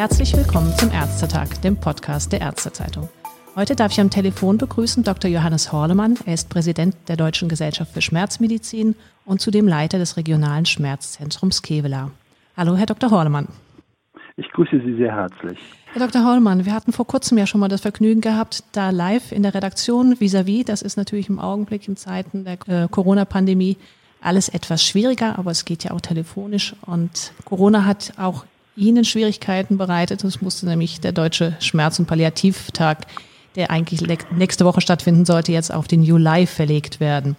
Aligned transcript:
Herzlich 0.00 0.34
willkommen 0.34 0.74
zum 0.78 0.90
Ärztetag, 0.92 1.60
dem 1.60 1.76
Podcast 1.76 2.32
der 2.32 2.40
Ärztezeitung. 2.40 3.10
Heute 3.54 3.76
darf 3.76 3.92
ich 3.92 4.00
am 4.00 4.08
Telefon 4.08 4.56
begrüßen 4.56 5.02
Dr. 5.02 5.30
Johannes 5.30 5.72
Horlemann. 5.72 6.16
Er 6.24 6.32
ist 6.32 6.48
Präsident 6.48 6.96
der 7.08 7.16
Deutschen 7.16 7.50
Gesellschaft 7.50 7.92
für 7.92 8.00
Schmerzmedizin 8.00 8.94
und 9.26 9.42
zudem 9.42 9.68
Leiter 9.68 9.98
des 9.98 10.16
regionalen 10.16 10.64
Schmerzzentrums 10.64 11.60
Kevela. 11.60 12.12
Hallo, 12.56 12.76
Herr 12.76 12.86
Dr. 12.86 13.10
Horlemann. 13.10 13.48
Ich 14.40 14.50
grüße 14.52 14.80
Sie 14.82 14.96
sehr 14.96 15.14
herzlich. 15.14 15.58
Herr 15.92 16.06
Dr. 16.06 16.24
Horlemann, 16.24 16.64
wir 16.64 16.72
hatten 16.72 16.92
vor 16.92 17.06
kurzem 17.06 17.36
ja 17.36 17.46
schon 17.46 17.60
mal 17.60 17.68
das 17.68 17.82
Vergnügen 17.82 18.22
gehabt, 18.22 18.64
da 18.72 18.88
live 18.88 19.32
in 19.32 19.42
der 19.42 19.54
Redaktion 19.54 20.14
vis-à-vis, 20.14 20.62
-vis, 20.62 20.66
das 20.66 20.80
ist 20.80 20.96
natürlich 20.96 21.28
im 21.28 21.38
Augenblick 21.38 21.86
in 21.86 21.96
Zeiten 21.98 22.44
der 22.44 22.56
äh, 22.66 22.88
Corona-Pandemie 22.88 23.76
alles 24.22 24.48
etwas 24.48 24.82
schwieriger, 24.82 25.38
aber 25.38 25.50
es 25.50 25.66
geht 25.66 25.84
ja 25.84 25.90
auch 25.90 26.00
telefonisch 26.00 26.74
und 26.86 27.32
Corona 27.44 27.84
hat 27.84 28.14
auch 28.16 28.46
Ihnen 28.76 29.04
Schwierigkeiten 29.04 29.76
bereitet. 29.76 30.24
Es 30.24 30.40
musste 30.40 30.64
nämlich 30.64 31.00
der 31.00 31.12
Deutsche 31.12 31.54
Schmerz- 31.60 31.98
und 31.98 32.06
Palliativtag, 32.06 33.06
der 33.56 33.70
eigentlich 33.70 34.00
nächste 34.30 34.64
Woche 34.64 34.80
stattfinden 34.80 35.26
sollte, 35.26 35.52
jetzt 35.52 35.72
auf 35.72 35.86
den 35.86 36.02
Juli 36.02 36.46
verlegt 36.46 36.98
werden. 36.98 37.36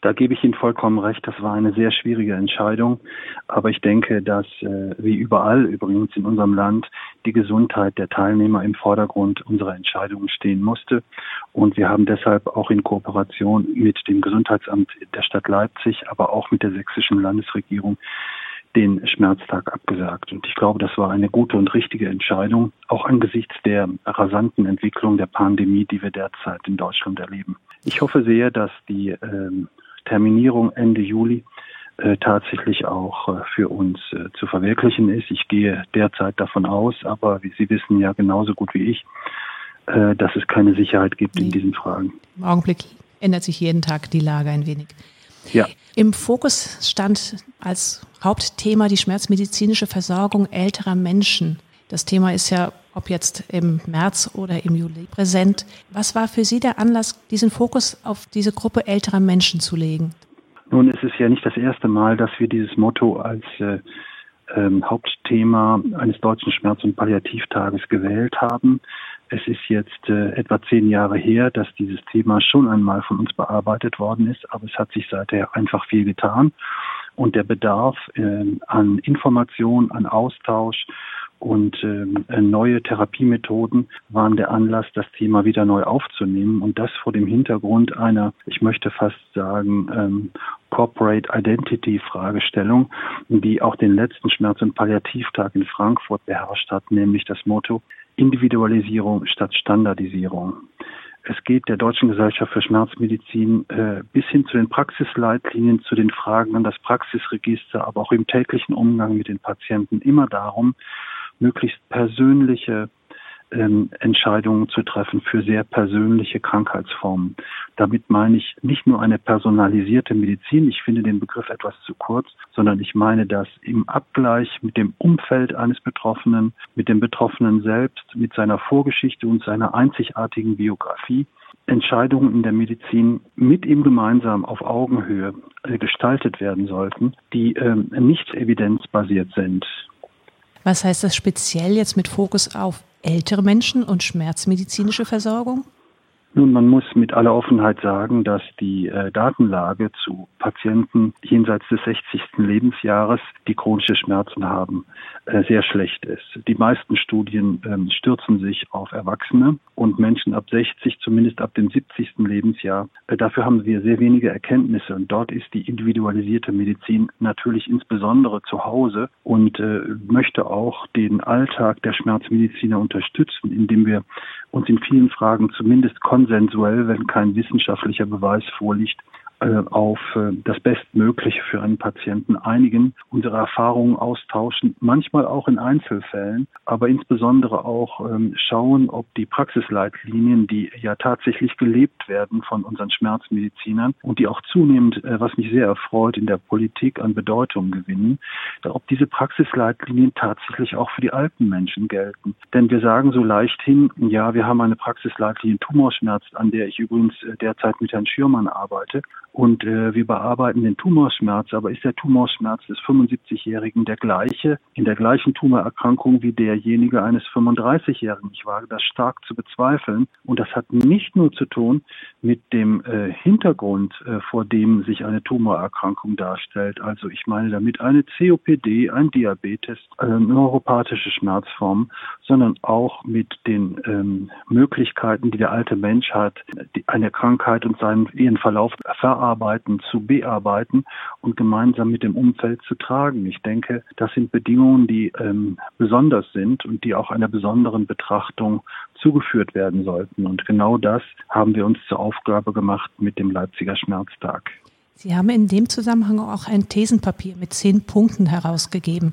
Da 0.00 0.12
gebe 0.12 0.32
ich 0.32 0.44
Ihnen 0.44 0.54
vollkommen 0.54 1.00
recht. 1.00 1.26
Das 1.26 1.34
war 1.42 1.54
eine 1.54 1.72
sehr 1.72 1.90
schwierige 1.90 2.34
Entscheidung. 2.34 3.00
Aber 3.48 3.70
ich 3.70 3.80
denke, 3.80 4.22
dass 4.22 4.46
äh, 4.60 4.94
wie 4.98 5.16
überall 5.16 5.64
übrigens 5.64 6.14
in 6.14 6.24
unserem 6.24 6.54
Land 6.54 6.88
die 7.26 7.32
Gesundheit 7.32 7.98
der 7.98 8.08
Teilnehmer 8.08 8.62
im 8.62 8.74
Vordergrund 8.74 9.42
unserer 9.42 9.74
Entscheidungen 9.74 10.28
stehen 10.28 10.62
musste. 10.62 11.02
Und 11.52 11.76
wir 11.76 11.88
haben 11.88 12.06
deshalb 12.06 12.46
auch 12.46 12.70
in 12.70 12.84
Kooperation 12.84 13.66
mit 13.74 13.98
dem 14.06 14.20
Gesundheitsamt 14.20 14.88
der 15.14 15.22
Stadt 15.22 15.48
Leipzig, 15.48 16.08
aber 16.08 16.32
auch 16.32 16.52
mit 16.52 16.62
der 16.62 16.70
sächsischen 16.70 17.20
Landesregierung 17.20 17.98
den 18.76 19.04
Schmerztag 19.08 19.72
abgesagt. 19.72 20.30
Und 20.30 20.46
ich 20.46 20.54
glaube, 20.54 20.78
das 20.78 20.96
war 20.96 21.10
eine 21.10 21.28
gute 21.28 21.56
und 21.56 21.74
richtige 21.74 22.08
Entscheidung, 22.08 22.72
auch 22.86 23.04
angesichts 23.04 23.56
der 23.64 23.88
rasanten 24.04 24.66
Entwicklung 24.66 25.16
der 25.16 25.26
Pandemie, 25.26 25.86
die 25.86 26.00
wir 26.00 26.12
derzeit 26.12 26.60
in 26.68 26.76
Deutschland 26.76 27.18
erleben. 27.18 27.56
Ich 27.84 28.00
hoffe 28.00 28.22
sehr, 28.22 28.52
dass 28.52 28.70
die 28.88 29.08
ähm, 29.22 29.68
Terminierung 30.08 30.72
Ende 30.72 31.00
Juli 31.00 31.44
äh, 31.98 32.16
tatsächlich 32.18 32.84
auch 32.84 33.28
äh, 33.28 33.42
für 33.56 33.68
uns 33.68 33.98
äh, 34.12 34.30
zu 34.38 34.46
verwirklichen 34.46 35.08
ist. 35.08 35.30
Ich 35.30 35.48
gehe 35.48 35.82
derzeit 35.94 36.38
davon 36.38 36.64
aus, 36.64 36.94
aber 37.02 37.42
wie 37.42 37.52
Sie 37.58 37.68
wissen 37.68 37.98
ja 37.98 38.12
genauso 38.12 38.54
gut 38.54 38.72
wie 38.74 38.90
ich, 38.90 39.04
dass 39.86 40.36
es 40.36 40.46
keine 40.46 40.74
Sicherheit 40.74 41.16
gibt 41.16 41.36
nee. 41.36 41.46
in 41.46 41.50
diesen 41.50 41.72
Fragen. 41.72 42.12
Im 42.36 42.44
Augenblick 42.44 42.84
ändert 43.20 43.42
sich 43.42 43.58
jeden 43.58 43.80
Tag 43.80 44.10
die 44.10 44.20
Lage 44.20 44.50
ein 44.50 44.66
wenig. 44.66 44.86
Ja. 45.50 45.66
Im 45.96 46.12
Fokus 46.12 46.86
stand 46.86 47.36
als 47.58 48.06
Hauptthema 48.22 48.88
die 48.88 48.98
schmerzmedizinische 48.98 49.86
Versorgung 49.86 50.46
älterer 50.52 50.94
Menschen. 50.94 51.58
Das 51.88 52.04
Thema 52.04 52.34
ist 52.34 52.50
ja, 52.50 52.72
ob 52.94 53.10
jetzt 53.10 53.44
im 53.52 53.80
März 53.86 54.30
oder 54.34 54.64
im 54.64 54.74
Juli 54.74 55.06
präsent. 55.10 55.66
Was 55.90 56.14
war 56.14 56.28
für 56.28 56.44
Sie 56.44 56.60
der 56.60 56.78
Anlass, 56.78 57.20
diesen 57.30 57.50
Fokus 57.50 58.00
auf 58.04 58.26
diese 58.34 58.52
Gruppe 58.52 58.86
älterer 58.86 59.20
Menschen 59.20 59.60
zu 59.60 59.76
legen? 59.76 60.14
Nun, 60.70 60.90
es 60.90 61.02
ist 61.02 61.18
ja 61.18 61.28
nicht 61.28 61.44
das 61.44 61.56
erste 61.56 61.88
Mal, 61.88 62.16
dass 62.16 62.30
wir 62.38 62.48
dieses 62.48 62.76
Motto 62.76 63.16
als 63.16 63.44
äh, 63.58 63.78
ähm, 64.54 64.84
Hauptthema 64.84 65.82
eines 65.96 66.20
deutschen 66.20 66.52
Schmerz- 66.52 66.84
und 66.84 66.96
Palliativtages 66.96 67.88
gewählt 67.88 68.36
haben. 68.40 68.80
Es 69.30 69.46
ist 69.46 69.60
jetzt 69.68 70.08
äh, 70.08 70.30
etwa 70.32 70.60
zehn 70.62 70.88
Jahre 70.88 71.18
her, 71.18 71.50
dass 71.50 71.66
dieses 71.78 72.00
Thema 72.12 72.40
schon 72.40 72.68
einmal 72.68 73.02
von 73.02 73.18
uns 73.18 73.32
bearbeitet 73.32 73.98
worden 73.98 74.26
ist, 74.30 74.50
aber 74.52 74.64
es 74.64 74.78
hat 74.78 74.90
sich 74.92 75.06
seither 75.10 75.54
einfach 75.54 75.86
viel 75.86 76.04
getan. 76.04 76.52
Und 77.14 77.34
der 77.34 77.42
Bedarf 77.42 77.96
äh, 78.14 78.44
an 78.68 78.98
Information, 79.00 79.90
an 79.90 80.06
Austausch 80.06 80.86
und 81.38 81.76
äh, 81.84 82.40
neue 82.40 82.82
Therapiemethoden 82.82 83.88
waren 84.08 84.36
der 84.36 84.50
Anlass, 84.50 84.86
das 84.94 85.06
Thema 85.16 85.44
wieder 85.44 85.64
neu 85.64 85.82
aufzunehmen 85.82 86.62
und 86.62 86.78
das 86.78 86.90
vor 87.02 87.12
dem 87.12 87.26
Hintergrund 87.26 87.96
einer, 87.96 88.32
ich 88.46 88.60
möchte 88.60 88.90
fast 88.90 89.16
sagen, 89.34 89.88
ähm, 89.94 90.30
Corporate 90.70 91.28
Identity 91.32 92.00
Fragestellung, 92.00 92.90
die 93.28 93.62
auch 93.62 93.76
den 93.76 93.94
letzten 93.94 94.30
Schmerz- 94.30 94.62
und 94.62 94.74
Palliativtag 94.74 95.54
in 95.54 95.64
Frankfurt 95.64 96.24
beherrscht 96.26 96.70
hat, 96.70 96.90
nämlich 96.90 97.24
das 97.24 97.38
Motto 97.46 97.82
Individualisierung 98.16 99.26
statt 99.26 99.54
Standardisierung. 99.54 100.54
Es 101.22 101.36
geht 101.44 101.68
der 101.68 101.76
Deutschen 101.76 102.08
Gesellschaft 102.08 102.52
für 102.52 102.62
Schmerzmedizin 102.62 103.66
äh, 103.68 104.02
bis 104.12 104.24
hin 104.26 104.46
zu 104.46 104.56
den 104.56 104.68
Praxisleitlinien, 104.68 105.82
zu 105.82 105.94
den 105.94 106.10
Fragen 106.10 106.56
an 106.56 106.64
das 106.64 106.78
Praxisregister, 106.78 107.86
aber 107.86 108.00
auch 108.00 108.12
im 108.12 108.26
täglichen 108.26 108.74
Umgang 108.74 109.16
mit 109.16 109.28
den 109.28 109.38
Patienten 109.38 110.00
immer 110.00 110.26
darum, 110.26 110.74
möglichst 111.40 111.78
persönliche 111.88 112.88
ähm, 113.50 113.90
Entscheidungen 114.00 114.68
zu 114.68 114.82
treffen 114.82 115.20
für 115.22 115.42
sehr 115.42 115.64
persönliche 115.64 116.40
Krankheitsformen. 116.40 117.34
Damit 117.76 118.10
meine 118.10 118.36
ich 118.36 118.56
nicht 118.62 118.86
nur 118.86 119.00
eine 119.00 119.18
personalisierte 119.18 120.14
Medizin, 120.14 120.68
ich 120.68 120.82
finde 120.82 121.02
den 121.02 121.20
Begriff 121.20 121.48
etwas 121.48 121.74
zu 121.86 121.94
kurz, 121.94 122.26
sondern 122.52 122.80
ich 122.80 122.94
meine 122.94 123.26
das 123.26 123.48
im 123.62 123.88
Abgleich 123.88 124.50
mit 124.62 124.76
dem 124.76 124.94
Umfeld 124.98 125.54
eines 125.54 125.80
Betroffenen, 125.80 126.52
mit 126.74 126.88
dem 126.88 127.00
Betroffenen 127.00 127.62
selbst, 127.62 128.04
mit 128.14 128.34
seiner 128.34 128.58
Vorgeschichte 128.58 129.26
und 129.26 129.42
seiner 129.44 129.74
einzigartigen 129.74 130.56
Biografie. 130.56 131.26
Entscheidungen 131.66 132.32
in 132.32 132.42
der 132.42 132.52
Medizin 132.52 133.20
mit 133.36 133.66
ihm 133.66 133.82
gemeinsam 133.82 134.46
auf 134.46 134.62
Augenhöhe 134.62 135.34
äh, 135.64 135.76
gestaltet 135.76 136.40
werden 136.40 136.66
sollten, 136.66 137.12
die 137.34 137.52
ähm, 137.54 137.88
nicht 137.90 138.32
evidenzbasiert 138.34 139.30
sind. 139.34 139.66
Was 140.68 140.84
heißt 140.84 141.02
das 141.02 141.16
speziell 141.16 141.76
jetzt 141.76 141.96
mit 141.96 142.08
Fokus 142.08 142.54
auf 142.54 142.82
ältere 143.00 143.42
Menschen 143.42 143.82
und 143.82 144.02
schmerzmedizinische 144.02 145.06
Versorgung? 145.06 145.64
Nun, 146.38 146.52
man 146.52 146.68
muss 146.68 146.84
mit 146.94 147.12
aller 147.14 147.34
Offenheit 147.34 147.80
sagen, 147.80 148.22
dass 148.22 148.42
die 148.60 148.86
äh, 148.86 149.10
Datenlage 149.10 149.90
zu 150.04 150.28
Patienten 150.38 151.12
jenseits 151.24 151.66
des 151.68 151.80
60. 151.84 152.22
Lebensjahres, 152.36 153.18
die 153.48 153.56
chronische 153.56 153.96
Schmerzen 153.96 154.48
haben, 154.48 154.84
äh, 155.24 155.42
sehr 155.48 155.64
schlecht 155.64 156.06
ist. 156.06 156.38
Die 156.46 156.54
meisten 156.54 156.96
Studien 156.96 157.60
ähm, 157.66 157.90
stürzen 157.90 158.38
sich 158.38 158.66
auf 158.70 158.92
Erwachsene 158.92 159.58
und 159.74 159.98
Menschen 159.98 160.32
ab 160.32 160.44
60, 160.48 161.00
zumindest 161.00 161.40
ab 161.40 161.54
dem 161.54 161.70
70. 161.70 162.18
Lebensjahr. 162.18 162.88
Äh, 163.08 163.16
dafür 163.16 163.44
haben 163.44 163.64
wir 163.64 163.82
sehr 163.82 163.98
wenige 163.98 164.28
Erkenntnisse 164.28 164.94
und 164.94 165.10
dort 165.10 165.32
ist 165.32 165.52
die 165.54 165.68
individualisierte 165.68 166.52
Medizin 166.52 167.08
natürlich 167.18 167.68
insbesondere 167.68 168.42
zu 168.42 168.64
Hause 168.64 169.10
und 169.24 169.58
äh, 169.58 169.80
möchte 170.06 170.46
auch 170.46 170.86
den 170.94 171.20
Alltag 171.20 171.82
der 171.82 171.94
Schmerzmediziner 171.94 172.78
unterstützen, 172.78 173.50
indem 173.50 173.86
wir 173.86 174.04
uns 174.50 174.68
in 174.68 174.78
vielen 174.78 175.10
Fragen 175.10 175.50
zumindest 175.50 176.00
konsensuell, 176.28 176.86
wenn 176.88 177.06
kein 177.06 177.34
wissenschaftlicher 177.34 178.06
Beweis 178.06 178.44
vorliegt, 178.58 179.00
auf 179.40 179.98
äh, 180.16 180.32
das 180.44 180.58
Bestmögliche 180.60 181.40
für 181.50 181.62
einen 181.62 181.78
Patienten 181.78 182.36
einigen, 182.36 182.94
unsere 183.10 183.36
Erfahrungen 183.36 183.96
austauschen, 183.96 184.74
manchmal 184.80 185.26
auch 185.26 185.48
in 185.48 185.58
Einzelfällen, 185.58 186.48
aber 186.64 186.88
insbesondere 186.88 187.64
auch 187.64 188.00
ähm, 188.08 188.34
schauen, 188.36 188.90
ob 188.90 189.06
die 189.14 189.26
Praxisleitlinien, 189.26 190.46
die 190.46 190.70
ja 190.80 190.96
tatsächlich 190.96 191.56
gelebt 191.56 192.08
werden 192.08 192.42
von 192.42 192.64
unseren 192.64 192.90
Schmerzmedizinern 192.90 193.94
und 194.02 194.18
die 194.18 194.26
auch 194.26 194.40
zunehmend, 194.52 195.02
äh, 195.04 195.20
was 195.20 195.36
mich 195.36 195.50
sehr 195.50 195.66
erfreut, 195.66 196.16
in 196.16 196.26
der 196.26 196.38
Politik 196.38 197.00
an 197.00 197.14
Bedeutung 197.14 197.70
gewinnen, 197.70 198.18
ob 198.64 198.86
diese 198.88 199.06
Praxisleitlinien 199.06 200.12
tatsächlich 200.14 200.74
auch 200.74 200.90
für 200.90 201.00
die 201.00 201.12
alten 201.12 201.48
Menschen 201.48 201.88
gelten. 201.88 202.34
Denn 202.52 202.70
wir 202.70 202.80
sagen 202.80 203.12
so 203.12 203.22
leichthin, 203.22 203.90
ja, 203.96 204.34
wir 204.34 204.46
haben 204.46 204.60
eine 204.60 204.76
Praxisleitlinie 204.76 205.58
Tumorschmerz, 205.58 206.24
an 206.34 206.50
der 206.50 206.66
ich 206.66 206.78
übrigens 206.78 207.14
derzeit 207.40 207.80
mit 207.80 207.92
Herrn 207.92 208.06
Schürmann 208.06 208.48
arbeite. 208.48 209.02
Und 209.32 209.64
äh, 209.64 209.94
wir 209.94 210.06
bearbeiten 210.06 210.62
den 210.62 210.76
Tumorschmerz. 210.76 211.52
Aber 211.52 211.70
ist 211.70 211.84
der 211.84 211.94
Tumorschmerz 211.94 212.66
des 212.66 212.78
75-Jährigen 212.78 213.84
der 213.84 213.96
gleiche, 213.96 214.58
in 214.74 214.84
der 214.84 214.96
gleichen 214.96 215.34
Tumorerkrankung 215.34 216.22
wie 216.22 216.32
derjenige 216.32 217.02
eines 217.02 217.22
35-Jährigen? 217.34 218.30
Ich 218.32 218.44
wage 218.46 218.66
das 218.68 218.82
stark 218.82 219.24
zu 219.26 219.34
bezweifeln. 219.34 220.08
Und 220.24 220.40
das 220.40 220.48
hat 220.54 220.72
nicht 220.72 221.14
nur 221.16 221.32
zu 221.32 221.44
tun 221.44 221.82
mit 222.22 222.52
dem 222.52 222.82
äh, 222.84 223.12
Hintergrund, 223.12 223.94
äh, 224.06 224.20
vor 224.30 224.44
dem 224.44 224.84
sich 224.84 225.04
eine 225.04 225.22
Tumorerkrankung 225.22 226.16
darstellt. 226.16 226.80
Also 226.80 227.08
ich 227.08 227.26
meine 227.26 227.50
damit 227.50 227.80
eine 227.80 228.04
COPD, 228.16 228.90
ein 228.90 229.10
Diabetes, 229.10 229.78
äh, 229.98 230.06
neuropathische 230.06 231.10
Schmerzformen, 231.10 231.90
sondern 232.22 232.54
auch 232.62 233.04
mit 233.04 233.38
den 233.46 233.80
ähm, 233.84 234.30
Möglichkeiten, 234.48 235.30
die 235.30 235.38
der 235.38 235.52
alte 235.52 235.76
Mensch 235.76 236.10
hat, 236.10 236.38
die, 236.74 236.84
eine 236.86 237.10
Krankheit 237.10 237.64
und 237.64 237.78
seinen 237.78 238.08
ihren 238.14 238.36
Verlauf 238.36 238.72
erarbeiten, 239.18 239.80
zu 239.90 240.00
bearbeiten 240.00 240.84
und 241.20 241.36
gemeinsam 241.36 241.90
mit 241.90 242.02
dem 242.02 242.16
Umfeld 242.16 242.60
zu 242.66 242.74
tragen. 242.74 243.26
Ich 243.26 243.42
denke, 243.42 243.82
das 243.96 244.12
sind 244.14 244.30
Bedingungen, 244.30 244.86
die 244.86 245.12
ähm, 245.18 245.58
besonders 245.76 246.24
sind 246.32 246.64
und 246.64 246.84
die 246.84 246.94
auch 246.94 247.10
einer 247.10 247.28
besonderen 247.28 247.86
Betrachtung 247.86 248.62
zugeführt 249.00 249.54
werden 249.54 249.84
sollten. 249.84 250.26
Und 250.26 250.46
genau 250.46 250.78
das 250.78 251.02
haben 251.28 251.54
wir 251.54 251.66
uns 251.66 251.78
zur 251.88 251.98
Aufgabe 251.98 252.52
gemacht 252.52 252.90
mit 252.98 253.18
dem 253.18 253.30
Leipziger 253.30 253.76
Schmerztag. 253.76 254.50
Sie 254.94 255.14
haben 255.14 255.28
in 255.28 255.46
dem 255.46 255.68
Zusammenhang 255.68 256.18
auch 256.18 256.48
ein 256.48 256.68
Thesenpapier 256.68 257.36
mit 257.36 257.52
zehn 257.52 257.82
Punkten 257.84 258.26
herausgegeben. 258.26 259.12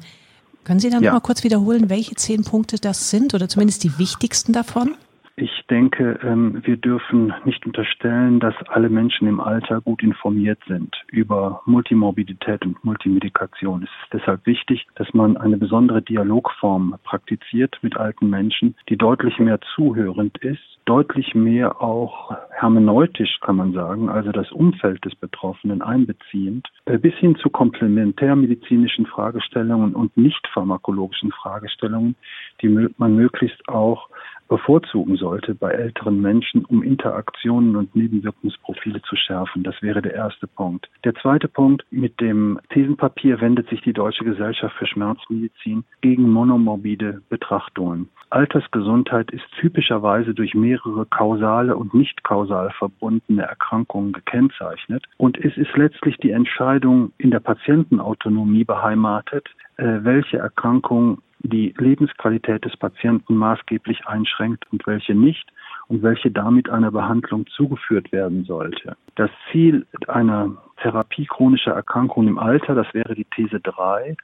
Können 0.64 0.80
Sie 0.80 0.90
dann 0.90 1.04
ja. 1.04 1.12
noch 1.12 1.18
mal 1.18 1.26
kurz 1.26 1.44
wiederholen, 1.44 1.90
welche 1.92 2.16
zehn 2.16 2.44
Punkte 2.44 2.78
das 2.78 3.12
sind 3.12 3.36
oder 3.36 3.48
zumindest 3.48 3.84
die 3.84 4.00
wichtigsten 4.00 4.52
davon? 4.52 4.96
Ich 5.38 5.66
denke, 5.70 6.18
ähm, 6.24 6.62
wir 6.64 6.78
dürfen 6.78 7.34
nicht 7.44 7.66
unterstellen, 7.66 8.40
dass 8.40 8.56
alle 8.70 8.88
Menschen 8.88 9.28
im 9.28 9.42
Alter 9.42 9.82
gut 9.82 10.02
informiert 10.02 10.60
sind 10.66 10.96
über 11.08 11.62
Multimorbidität 11.66 12.66
und 12.66 12.82
Multimedikation. 12.86 13.84
Es 13.84 13.90
ist 13.90 14.14
deshalb 14.14 14.46
wichtig, 14.46 14.88
dass 14.96 15.14
man 15.14 15.36
eine 15.36 15.58
besondere 15.58 16.02
Dialogform 16.02 16.96
praktiziert 17.04 17.78
mit 17.82 17.98
alten 17.98 18.30
Menschen, 18.30 18.76
die 18.88 18.98
deutlich 18.98 19.38
mehr 19.38 19.60
zuhörend 19.76 20.38
ist, 20.38 20.62
deutlich 20.86 21.36
mehr 21.36 21.82
auch 21.82 22.34
hermeneutisch 22.52 23.40
kann 23.42 23.58
man 23.58 23.74
sagen, 23.74 24.08
also 24.08 24.32
das 24.32 24.52
Umfeld 24.52 25.04
des 25.04 25.16
Betroffenen 25.16 25.82
einbeziehend, 25.82 26.68
äh, 26.86 26.98
bis 26.98 27.14
hin 27.16 27.36
zu 27.36 27.50
komplementärmedizinischen 27.50 29.06
Fragestellungen 29.06 29.96
und 29.96 30.16
nicht 30.16 30.48
pharmakologischen 30.54 31.32
Fragestellungen, 31.32 32.16
die 32.62 32.70
man 32.98 33.16
möglichst 33.16 33.68
auch 33.68 34.10
bevorzugen 34.48 35.16
sollte 35.16 35.56
bei 35.56 35.72
älteren 35.72 36.22
Menschen, 36.22 36.66
um 36.66 36.84
Interaktionen 36.84 37.76
und 37.76 37.96
Nebenwirkungsprofile 37.96 39.02
zu 39.02 39.16
schärfen. 39.16 39.64
Das 39.64 39.82
wäre 39.82 40.02
der 40.02 40.14
erste 40.14 40.48
Punkt. 40.48 40.90
Der 41.04 41.16
zweite 41.16 41.48
Punkt, 41.48 41.86
mit 41.92 42.20
dem 42.22 42.60
Thesenpapier 42.70 43.42
wendet 43.42 43.70
sich 43.70 43.82
die 43.82 43.94
Deutsche 43.94 44.24
Gesellschaft 44.24 44.76
für 44.78 44.88
Schmerzmedizin 44.88 45.84
gegen 46.02 46.30
monomorbide 46.30 47.22
Betrachtungen. 47.30 48.10
Altersgesundheit 48.30 49.32
ist 49.32 49.46
typischerweise 49.60 50.34
durch 50.34 50.56
mehrere 50.56 51.06
kausale 51.06 51.78
und 51.78 51.94
nicht 51.94 52.24
kausal 52.24 52.72
verbundene 52.78 53.44
Erkrankungen 53.44 54.14
gekennzeichnet 54.14 55.06
und 55.18 55.38
es 55.38 55.56
ist 55.58 55.76
letztlich 55.78 56.18
die 56.18 56.32
Entscheidung 56.32 57.12
in 57.18 57.32
der 57.32 57.40
Patientenautonomie 57.40 58.64
beheimatet, 58.64 59.48
äh, 59.78 60.00
welche 60.02 60.38
Erkrankung 60.38 61.20
die 61.48 61.74
Lebensqualität 61.78 62.66
des 62.66 62.76
Patienten 62.78 63.36
maßgeblich 63.36 64.06
einschränkt 64.08 64.66
und 64.72 64.86
welche 64.88 65.16
nicht 65.16 65.52
und 65.88 66.04
welche 66.04 66.32
damit 66.32 66.70
einer 66.70 66.92
Behandlung 66.92 67.46
zugeführt 67.48 68.12
werden 68.12 68.44
sollte. 68.46 68.96
Das 69.16 69.30
Ziel 69.52 69.86
einer 70.08 70.52
Therapie 70.82 71.26
chronischer 71.26 71.72
Erkrankungen 71.72 72.30
im 72.30 72.40
Alter, 72.40 72.76
das 72.76 72.94
wäre 72.94 73.16
die 73.16 73.26
These 73.26 73.60
3, 73.60 74.16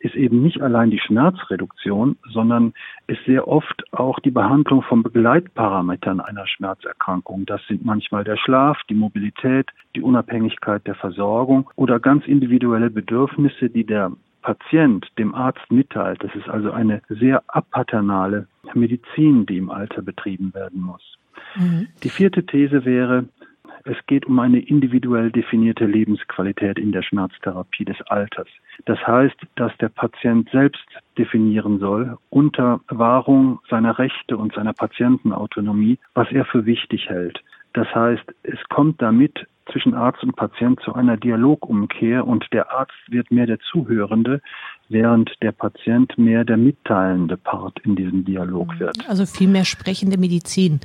ist 0.00 0.14
eben 0.14 0.42
nicht 0.42 0.62
allein 0.62 0.90
die 0.90 1.00
Schmerzreduktion, 1.00 2.16
sondern 2.30 2.72
ist 3.06 3.24
sehr 3.24 3.48
oft 3.48 3.82
auch 3.92 4.20
die 4.20 4.30
Behandlung 4.30 4.82
von 4.82 5.02
Begleitparametern 5.02 6.20
einer 6.20 6.46
Schmerzerkrankung. 6.46 7.46
Das 7.46 7.60
sind 7.66 7.84
manchmal 7.84 8.24
der 8.24 8.36
Schlaf, 8.36 8.78
die 8.88 8.94
Mobilität, 8.94 9.70
die 9.96 10.02
Unabhängigkeit 10.02 10.86
der 10.86 10.94
Versorgung 10.94 11.68
oder 11.76 11.98
ganz 11.98 12.26
individuelle 12.26 12.90
Bedürfnisse, 12.90 13.70
die 13.70 13.84
der 13.84 14.12
Patient 14.42 15.06
dem 15.18 15.34
Arzt 15.34 15.70
mitteilt. 15.70 16.22
Das 16.22 16.34
ist 16.34 16.48
also 16.48 16.70
eine 16.70 17.02
sehr 17.08 17.42
abpaternale 17.48 18.46
Medizin, 18.74 19.46
die 19.46 19.58
im 19.58 19.70
Alter 19.70 20.02
betrieben 20.02 20.52
werden 20.54 20.80
muss. 20.80 21.18
Mhm. 21.56 21.88
Die 22.02 22.10
vierte 22.10 22.44
These 22.44 22.84
wäre, 22.84 23.24
es 23.84 23.96
geht 24.06 24.26
um 24.26 24.38
eine 24.38 24.60
individuell 24.60 25.30
definierte 25.30 25.86
Lebensqualität 25.86 26.78
in 26.78 26.92
der 26.92 27.02
Schmerztherapie 27.02 27.84
des 27.84 28.00
Alters. 28.02 28.48
Das 28.84 28.98
heißt, 29.06 29.36
dass 29.56 29.76
der 29.78 29.88
Patient 29.88 30.48
selbst 30.50 30.84
definieren 31.16 31.78
soll, 31.78 32.18
unter 32.30 32.80
Wahrung 32.88 33.60
seiner 33.68 33.98
Rechte 33.98 34.36
und 34.36 34.54
seiner 34.54 34.72
Patientenautonomie, 34.72 35.98
was 36.14 36.30
er 36.32 36.44
für 36.44 36.66
wichtig 36.66 37.08
hält. 37.08 37.42
Das 37.72 37.92
heißt, 37.94 38.24
es 38.42 38.58
kommt 38.68 39.00
damit 39.00 39.46
zwischen 39.72 39.94
Arzt 39.94 40.22
und 40.22 40.36
Patient 40.36 40.80
zu 40.80 40.94
einer 40.94 41.16
Dialogumkehr 41.16 42.26
und 42.26 42.46
der 42.52 42.70
Arzt 42.70 42.92
wird 43.08 43.30
mehr 43.30 43.46
der 43.46 43.58
Zuhörende, 43.60 44.40
während 44.88 45.30
der 45.42 45.52
Patient 45.52 46.16
mehr 46.18 46.44
der 46.44 46.56
mitteilende 46.56 47.36
Part 47.36 47.78
in 47.80 47.96
diesem 47.96 48.24
Dialog 48.24 48.78
wird. 48.78 48.96
Also 49.08 49.26
viel 49.26 49.48
mehr 49.48 49.64
sprechende 49.64 50.18
Medizin. 50.18 50.80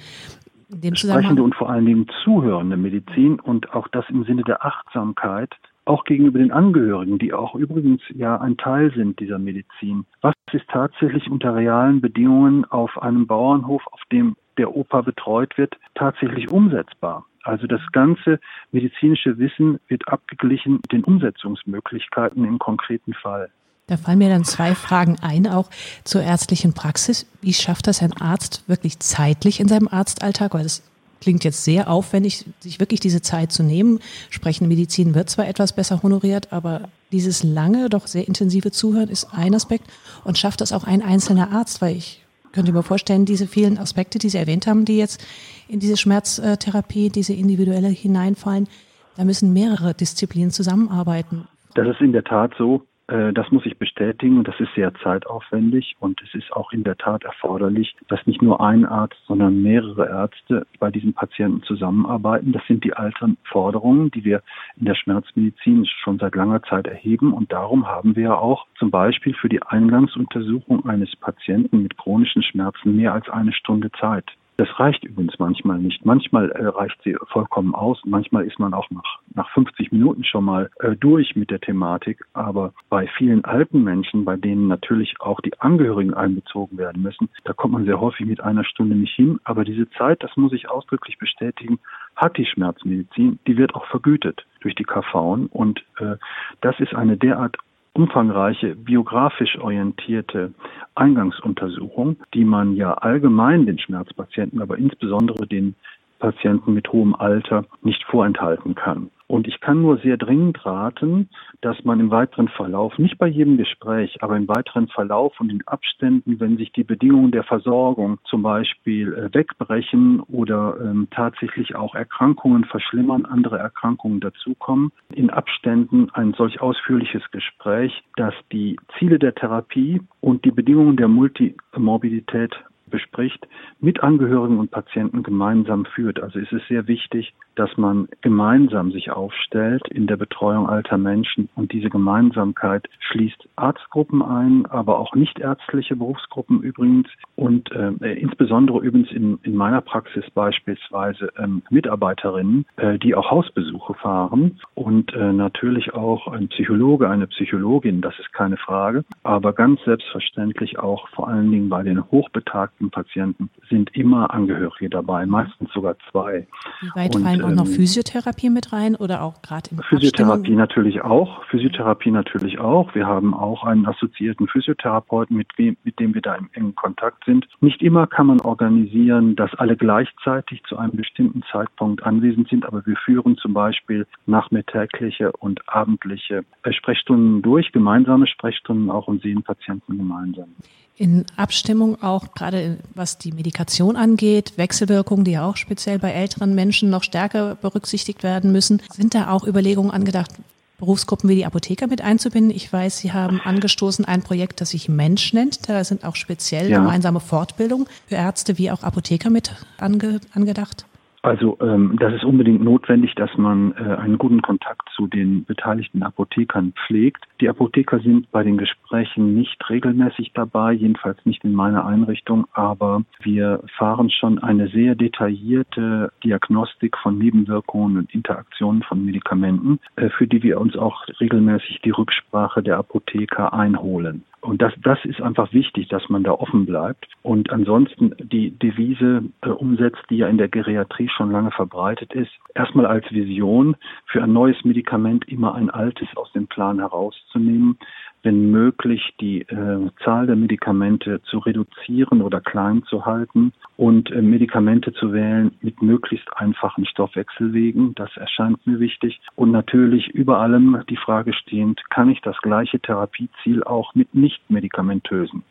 sprechende 0.94 1.44
und 1.44 1.56
vor 1.56 1.69
allen 1.69 1.85
Dingen 1.85 2.07
zuhörende 2.24 2.77
Medizin 2.77 3.39
und 3.39 3.74
auch 3.74 3.88
das 3.89 4.06
im 4.09 4.24
Sinne 4.25 4.44
der 4.44 4.65
Achtsamkeit, 4.65 5.53
auch 5.86 6.06
gegenüber 6.06 6.39
den 6.39 6.51
Angehörigen, 6.51 7.19
die 7.19 7.33
auch 7.33 7.56
übrigens 7.56 8.01
ja 8.13 8.39
ein 8.39 8.57
Teil 8.57 8.94
sind 8.94 9.19
dieser 9.19 9.39
Medizin. 9.39 10.06
Was 10.21 10.33
ist 10.51 10.65
tatsächlich 10.69 11.29
unter 11.29 11.56
realen 11.56 12.00
Bedingungen 12.00 12.65
auf 12.65 13.01
einem 13.01 13.27
Bauernhof, 13.27 13.86
auf 13.88 14.01
dem 14.12 14.36
der 14.57 14.75
Opa 14.75 15.01
betreut 15.01 15.57
wird, 15.57 15.77
tatsächlich 15.95 16.50
umsetzbar? 16.50 17.25
Also 17.44 17.68
das 17.68 17.81
ganze 17.92 18.40
medizinische 18.72 19.38
Wissen 19.38 19.80
wird 19.88 20.07
abgeglichen 20.07 20.75
mit 20.75 20.92
den 20.92 21.04
Umsetzungsmöglichkeiten 21.04 22.45
im 22.45 22.57
konkreten 22.57 23.13
Fall. 23.13 23.50
Da 23.88 23.98
fallen 23.98 24.19
mir 24.19 24.30
dann 24.30 24.45
zwei 24.45 24.75
Fragen 24.75 25.18
ein, 25.22 25.45
auch 25.45 25.69
zur 26.06 26.22
ärztlichen 26.22 26.74
Praxis. 26.74 27.28
Wie 27.42 27.54
schafft 27.54 27.88
das 27.88 28.01
ein 28.01 28.13
Arzt 28.13 28.63
wirklich 28.68 29.00
zeitlich 29.00 29.60
in 29.60 29.68
seinem 29.68 29.90
Arztalltag? 29.90 30.54
Weil 30.54 30.63
das 30.63 30.84
klingt 31.19 31.44
jetzt 31.44 31.66
sehr 31.66 31.90
aufwendig, 31.90 32.45
sich 32.62 32.80
wirklich 32.80 33.01
diese 33.01 33.22
Zeit 33.22 33.51
zu 33.51 33.62
nehmen. 33.62 34.00
Sprechende 34.30 34.69
Medizin 34.69 35.16
wird 35.16 35.30
zwar 35.30 35.48
etwas 35.48 35.74
besser 35.74 36.01
honoriert, 36.01 36.54
aber 36.54 36.89
dieses 37.12 37.44
lange, 37.44 37.89
doch 37.89 38.07
sehr 38.07 38.28
intensive 38.28 38.72
Zuhören 38.72 39.10
ist 39.10 39.34
ein 39.34 39.54
Aspekt. 39.54 39.86
Und 40.24 40.38
schafft 40.38 40.62
das 40.62 40.72
auch 40.72 40.86
ein 40.86 41.01
einzelner 41.01 41.51
Arzt? 41.51 41.81
Weil 41.81 41.98
ich 41.98 42.23
könnte 42.53 42.71
mir 42.71 42.83
vorstellen, 42.83 43.25
diese 43.25 43.47
vielen 43.47 43.77
Aspekte, 43.77 44.19
die 44.19 44.29
Sie 44.29 44.38
erwähnt 44.38 44.67
haben, 44.67 44.85
die 44.85 44.97
jetzt 44.97 45.25
in 45.67 45.79
diese 45.79 45.97
Schmerztherapie, 45.97 47.09
diese 47.09 47.33
individuelle 47.33 47.89
hineinfallen, 47.89 48.69
da 49.17 49.25
müssen 49.25 49.51
mehrere 49.51 49.94
Disziplinen 49.94 50.51
zusammenarbeiten. 50.51 51.47
Das 51.75 51.88
ist 51.88 52.00
in 52.00 52.13
der 52.13 52.23
Tat 52.23 52.53
so. 52.57 52.83
Äh, 53.07 53.33
das 53.33 53.51
muss 53.51 53.65
ich 53.65 53.77
bestätigen 53.77 54.44
das 54.44 54.59
ist 54.59 54.73
sehr 54.75 54.94
zeitaufwendig 54.95 55.95
und 56.00 56.21
es 56.21 56.33
ist 56.33 56.51
auch 56.53 56.71
in 56.71 56.83
der 56.83 56.97
Tat 56.97 57.23
erforderlich, 57.23 57.95
dass 58.07 58.25
nicht 58.25 58.41
nur 58.41 58.61
ein 58.61 58.85
Arzt, 58.85 59.19
sondern 59.27 59.61
mehrere 59.61 60.07
Ärzte 60.07 60.65
bei 60.79 60.89
diesen 60.89 61.13
Patienten 61.13 61.63
zusammenarbeiten. 61.63 62.51
Das 62.51 62.65
sind 62.67 62.83
die 62.83 62.94
alten 62.94 63.38
Forderungen, 63.44 64.11
die 64.11 64.23
wir 64.23 64.41
in 64.77 64.85
der 64.85 64.95
Schmerzmedizin 64.95 65.85
schon 65.85 66.19
seit 66.19 66.35
langer 66.35 66.63
Zeit 66.63 66.88
erheben 66.88 67.33
und 67.33 67.51
darum 67.51 67.88
haben 67.88 68.15
wir 68.15 68.38
auch 68.38 68.65
zum 68.77 68.91
Beispiel 68.91 69.33
für 69.33 69.50
die 69.50 69.61
Eingangsuntersuchung 69.61 70.85
eines 70.85 71.15
Patienten 71.17 71.83
mit 71.83 71.97
chronischen 71.97 72.44
Schmerzen 72.44 72.95
mehr 72.95 73.13
als 73.13 73.29
eine 73.29 73.53
Stunde 73.53 73.91
Zeit. 74.00 74.25
Das 74.57 74.67
reicht 74.79 75.03
übrigens 75.03 75.39
manchmal 75.39 75.79
nicht. 75.79 76.05
Manchmal 76.05 76.51
äh, 76.51 76.67
reicht 76.67 77.01
sie 77.03 77.15
vollkommen 77.29 77.73
aus. 77.73 78.00
Manchmal 78.05 78.45
ist 78.45 78.60
man 78.60 78.74
auch 78.74 78.89
nach, 78.91 79.19
nach 79.33 79.50
50 79.50 79.91
Minuten 79.91 80.24
schon 80.24 80.43
mal 80.43 80.69
äh, 80.79 80.95
durch 80.95 81.36
mit 81.36 81.50
der 81.50 81.60
Thematik. 81.60 82.24
Aber 82.33 82.74
bei 82.89 83.07
vielen 83.17 83.43
alten 83.45 83.83
Menschen, 83.83 84.25
bei 84.25 84.36
denen 84.36 84.67
natürlich 84.67 85.15
auch 85.19 85.41
die 85.41 85.60
Angehörigen 85.60 86.13
einbezogen 86.13 86.77
werden 86.77 87.01
müssen, 87.01 87.29
da 87.45 87.53
kommt 87.53 87.74
man 87.74 87.86
sehr 87.86 88.00
häufig 88.00 88.27
mit 88.27 88.41
einer 88.41 88.63
Stunde 88.63 88.95
nicht 88.95 89.15
hin. 89.15 89.39
Aber 89.43 89.63
diese 89.63 89.89
Zeit, 89.91 90.22
das 90.22 90.38
muss 90.38 90.53
ich 90.53 90.69
ausdrücklich 90.69 91.17
bestätigen, 91.17 91.79
hat 92.15 92.38
die 92.38 92.45
Schmerzmedizin. 92.45 93.39
Die 93.48 93.57
wird 93.57 93.74
auch 93.74 93.86
vergütet 93.88 94.45
durch 94.62 94.75
die 94.75 94.83
KV. 94.83 95.48
Und 95.50 95.83
äh, 95.98 96.17
das 96.62 96.79
ist 96.79 96.93
eine 96.93 97.17
derart 97.17 97.57
umfangreiche 97.93 98.75
biografisch 98.75 99.57
orientierte 99.59 100.53
Eingangsuntersuchung, 100.95 102.17
die 102.33 102.45
man 102.45 102.75
ja 102.75 102.93
allgemein 102.93 103.65
den 103.65 103.79
Schmerzpatienten, 103.79 104.62
aber 104.62 104.77
insbesondere 104.77 105.47
den 105.47 105.75
Patienten 106.24 106.74
mit 106.74 106.89
hohem 106.94 107.13
Alter 107.15 107.65
nicht 107.82 108.01
vorenthalten 108.06 108.75
kann. 108.75 109.10
Und 109.27 109.46
ich 109.46 109.60
kann 109.60 109.82
nur 109.82 109.98
sehr 109.98 110.15
dringend 110.15 110.65
raten, 110.65 111.27
dass 111.60 111.84
man 111.84 112.00
im 112.00 112.12
weiteren 112.12 112.48
Verlauf, 112.48 112.98
nicht 112.98 113.18
bei 113.18 113.27
jedem 113.27 113.58
Gespräch, 113.58 114.15
aber 114.22 114.38
im 114.38 114.48
weiteren 114.48 114.88
Verlauf 114.88 115.38
und 115.42 115.51
in 115.51 115.68
Abständen, 115.68 116.39
wenn 116.39 116.56
sich 116.56 116.72
die 116.72 116.86
Bedingungen 116.86 117.32
der 117.32 117.44
Versorgung 117.44 118.20
zum 118.24 118.42
Beispiel 118.42 119.13
äh, 119.13 119.34
wegbrechen 119.34 120.22
oder 120.22 120.77
ähm, 120.80 121.10
tatsächlich 121.12 121.75
auch 121.75 121.94
Erkrankungen 121.94 122.63
verschlimmern, 122.63 123.25
andere 123.25 123.58
Erkrankungen 123.58 124.22
dazukommen, 124.22 124.94
in 125.10 125.30
Abständen 125.30 126.10
ein 126.13 126.34
solch 126.38 126.62
ausführliches 126.62 127.24
Gespräch, 127.32 128.01
dass 128.15 128.36
die 128.53 128.77
Ziele 128.98 129.20
der 129.20 129.36
Therapie 129.36 130.01
und 130.22 130.46
die 130.46 130.51
Bedingungen 130.51 130.96
der 130.96 131.10
Multimorbidität 131.10 132.56
bespricht, 132.93 133.47
mit 133.79 134.03
Angehörigen 134.03 134.59
und 134.59 134.69
Patienten 134.69 135.23
gemeinsam 135.23 135.83
führt. 135.83 136.21
Also 136.21 136.38
ist 136.38 136.53
es 136.53 136.62
sehr 136.67 136.88
wichtig, 136.88 137.33
dass 137.55 137.75
man 137.75 138.07
gemeinsam 138.21 138.91
sich 138.91 139.09
aufstellt 139.12 139.81
in 139.89 140.05
der 140.05 140.17
Betreuung 140.17 140.69
alter 140.69 141.00
Menschen. 141.00 141.50
Und 141.55 141.71
diese 141.71 141.89
Gemeinsamkeit 141.89 142.88
schließt 143.00 143.50
Arztgruppen 143.55 144.21
ein, 144.21 144.67
aber 144.67 145.00
auch 145.00 145.15
nichtärztliche 145.15 145.95
Berufsgruppen 145.95 146.62
übrigens. 146.62 147.07
Und 147.35 147.71
äh, 147.71 148.13
insbesondere 148.13 148.79
übrigens 148.79 149.12
in, 149.12 149.39
in 149.41 149.55
meiner 149.55 149.81
Praxis 149.81 150.29
beispielsweise 150.31 151.29
ähm, 151.38 151.63
Mitarbeiterinnen, 151.71 152.65
äh, 152.77 153.00
die 153.00 153.15
auch 153.15 153.31
Hausbesuche 153.31 153.95
fahren. 153.95 154.59
Und 154.75 155.13
äh, 155.13 155.33
natürlich 155.33 155.95
auch 155.95 156.27
ein 156.27 156.47
Psychologe, 156.50 157.09
eine 157.09 157.25
Psychologin, 157.25 158.01
das 158.01 158.17
ist 158.19 158.31
keine 158.33 158.57
Frage, 158.57 159.03
aber 159.23 159.53
ganz 159.53 159.83
selbstverständlich 159.83 160.77
auch 160.77 161.07
vor 161.09 161.27
allen 161.27 161.51
Dingen 161.51 161.69
bei 161.69 161.81
den 161.81 162.03
hochbetagten 162.12 162.83
Patienten 162.90 163.50
sind 163.70 163.96
immer 163.96 164.34
Angehörige 164.34 164.90
dabei, 164.90 165.25
meistens 165.25 165.72
sogar 165.74 165.96
zwei. 166.12 166.48
Wie 166.82 166.90
weit 166.96 167.16
und, 167.16 167.24
fallen 167.24 167.42
auch 167.42 167.52
noch 167.52 167.66
ähm, 167.66 167.74
Physiotherapie 167.74 168.50
mit 168.50 168.74
rein 168.74 168.96
oder 168.96 169.22
auch 169.22 169.42
gerade 169.42 169.70
in 169.72 169.78
Physiotherapie 169.78 170.34
Abstimmung? 170.34 170.60
natürlich 170.60 171.02
auch, 171.02 171.44
Physiotherapie 171.46 172.12
natürlich 172.12 172.60
auch. 172.60 172.94
Wir 172.96 173.06
haben 173.06 173.34
auch 173.34 173.63
einen 173.63 173.86
assoziierten 173.86 174.48
Physiotherapeuten, 174.48 175.38
mit, 175.38 175.48
mit 175.58 176.00
dem 176.00 176.13
wir 176.13 176.22
da 176.22 176.36
im 176.36 176.50
engen 176.54 176.75
Kontakt 176.75 177.25
sind. 177.25 177.48
Nicht 177.62 177.82
immer 177.82 178.08
kann 178.08 178.28
man 178.28 178.42
organisieren, 178.42 179.36
dass 179.36 179.54
alle 179.56 179.75
gleichzeitig 179.75 180.63
zu 180.63 180.78
einem 180.78 180.96
bestimmten 180.96 181.44
Zeitpunkt 181.52 182.04
anwesend 182.04 182.50
sind, 182.50 182.66
aber 182.66 182.86
wir 182.86 182.96
führen 182.98 183.38
zum 183.38 183.54
Beispiel 183.54 184.06
nachmittägliche 184.25 185.32
und 185.32 185.68
abendliche 185.68 186.44
Sprechstunden 186.72 187.42
durch, 187.42 187.72
gemeinsame 187.72 188.28
Sprechstunden 188.28 188.90
auch 188.90 189.08
und 189.08 189.22
sehen 189.22 189.44
Patienten 189.44 189.98
gemeinsam. 189.98 190.50
In 190.95 191.25
Abstimmung 191.35 192.01
auch 192.03 192.33
gerade 192.35 192.77
was 192.93 193.17
die 193.17 193.31
Medikation 193.31 193.95
angeht, 193.95 194.53
Wechselwirkungen, 194.57 195.25
die 195.25 195.31
ja 195.31 195.47
auch 195.47 195.57
speziell 195.57 195.97
bei 195.97 196.12
älteren 196.12 196.53
Menschen 196.53 196.89
noch 196.89 197.03
stärker 197.03 197.55
berücksichtigt 197.55 198.21
werden 198.21 198.51
müssen. 198.51 198.81
Sind 198.93 199.15
da 199.15 199.31
auch 199.31 199.45
Überlegungen 199.45 199.89
angedacht, 199.89 200.31
Berufsgruppen 200.77 201.29
wie 201.29 201.35
die 201.35 201.45
Apotheker 201.45 201.88
mit 201.88 202.01
einzubinden? 202.01 202.55
Ich 202.55 202.71
weiß, 202.71 202.97
Sie 202.97 203.13
haben 203.13 203.41
angestoßen 203.41 204.05
ein 204.05 204.21
Projekt, 204.21 204.62
das 204.62 204.71
sich 204.71 204.89
Mensch 204.89 205.33
nennt. 205.33 205.67
Da 205.67 205.83
sind 205.83 206.03
auch 206.03 206.15
speziell 206.15 206.69
ja. 206.69 206.79
gemeinsame 206.79 207.21
Fortbildungen 207.21 207.88
für 208.07 208.15
Ärzte 208.15 208.57
wie 208.57 208.69
auch 208.69 208.83
Apotheker 208.83 209.29
mit 209.29 209.55
ange 209.77 210.19
angedacht. 210.33 210.85
Also 211.24 211.58
ähm, 211.62 211.96
das 212.00 212.13
ist 212.13 212.25
unbedingt 212.25 212.62
notwendig, 212.62 213.15
dass 213.15 213.30
man 213.38 213.72
äh, 213.77 213.96
einen 213.96 214.18
guten 214.18 214.42
Kontakt 214.42 214.89
zu 214.94 215.08
den 215.08 215.46
beteiligten 215.46 216.03
Apothekern 216.03 216.74
pflegt. 216.74 217.24
Die 217.39 217.48
Apotheker 217.48 218.00
sind 218.00 218.30
bei 218.32 218.44
den 218.44 218.58
Gesprächen 218.58 219.34
nicht 219.34 219.58
regelmäßig 219.70 220.34
dabei, 220.34 220.74
jedenfalls 220.74 221.25
nicht 221.25 221.46
in 221.46 221.53
meiner 221.53 221.86
Einrichtung, 221.86 222.46
aber 222.51 223.03
wir 223.22 223.63
fahren 223.77 224.10
schon 224.10 224.38
eine 224.39 224.68
sehr 224.68 224.96
detaillierte 224.96 226.12
Diagnostik 226.25 226.98
von 226.98 227.18
Nebenwirkungen 227.18 228.00
und 228.00 228.13
Interaktionen 228.13 228.84
von 228.84 229.06
Medikamenten, 229.06 229.80
äh, 229.96 230.10
für 230.10 230.27
die 230.27 230.44
wir 230.44 230.60
uns 230.60 230.75
auch 230.75 231.08
regelmäßig 231.22 231.80
die 231.86 231.92
Rücksprache 231.92 232.62
der 232.62 232.80
Apotheker 232.80 233.53
einholen. 233.53 234.25
Und 234.44 234.62
das, 234.62 234.74
das 234.84 235.00
ist 235.06 235.22
einfach 235.22 235.53
wichtig, 235.53 235.88
dass 235.88 236.10
man 236.10 236.24
da 236.24 236.32
offen 236.32 236.65
bleibt 236.65 237.08
und 237.22 237.50
ansonsten 237.51 238.13
die 238.20 238.51
Devise 238.51 239.24
äh, 239.42 239.48
umsetzt, 239.48 240.03
die 240.10 240.18
ja 240.18 240.27
in 240.27 240.38
der 240.38 240.50
Geriatrie 240.50 241.08
schon 241.13 241.32
lange 241.32 241.51
verbreitet 241.51 242.13
ist. 242.13 242.32
Erstmal 242.55 242.86
als 242.86 243.10
Vision 243.12 243.75
für 244.05 244.24
ein 244.24 244.34
neues 244.34 244.63
Medikament 244.63 245.27
immer 245.27 245.55
ein 245.55 245.70
altes 245.70 246.08
aus 246.15 246.32
dem 246.34 246.48
Plan 246.48 246.79
herauszunehmen, 246.79 247.77
wenn 248.24 248.51
möglich 248.51 249.13
die 249.20 249.41
äh, 249.41 249.89
Zahl 250.03 250.27
der 250.27 250.36
Medikamente 250.36 251.22
zu 251.24 251.39
reduzieren 251.39 252.22
oder 252.22 252.39
klein 252.39 252.84
zu 252.84 253.05
halten 253.05 253.53
und 253.75 254.12
äh, 254.12 254.22
Medikamente 254.22 254.93
zu 254.93 255.12
wählen 255.12 255.51
mit 255.62 255.82
möglichst 255.82 256.27
einfachen 256.38 256.86
Stoffwechselwegen. 256.86 257.96
Das 257.96 258.15
erscheint 258.15 258.65
mir 258.65 258.79
wichtig. 258.79 259.20
Und 259.36 259.51
natürlich 259.51 260.08
über 260.10 260.39
allem 260.39 260.84
die 260.89 260.98
Frage 260.98 261.34
stehend, 261.34 261.82
kann 261.89 262.10
ich 262.10 262.22
das 262.22 262.38
gleiche 262.41 262.79
Therapieziel 262.79 263.63
auch 263.63 263.93
mit 263.93 264.15
nicht 264.15 264.50
medikamentösen 264.50 265.43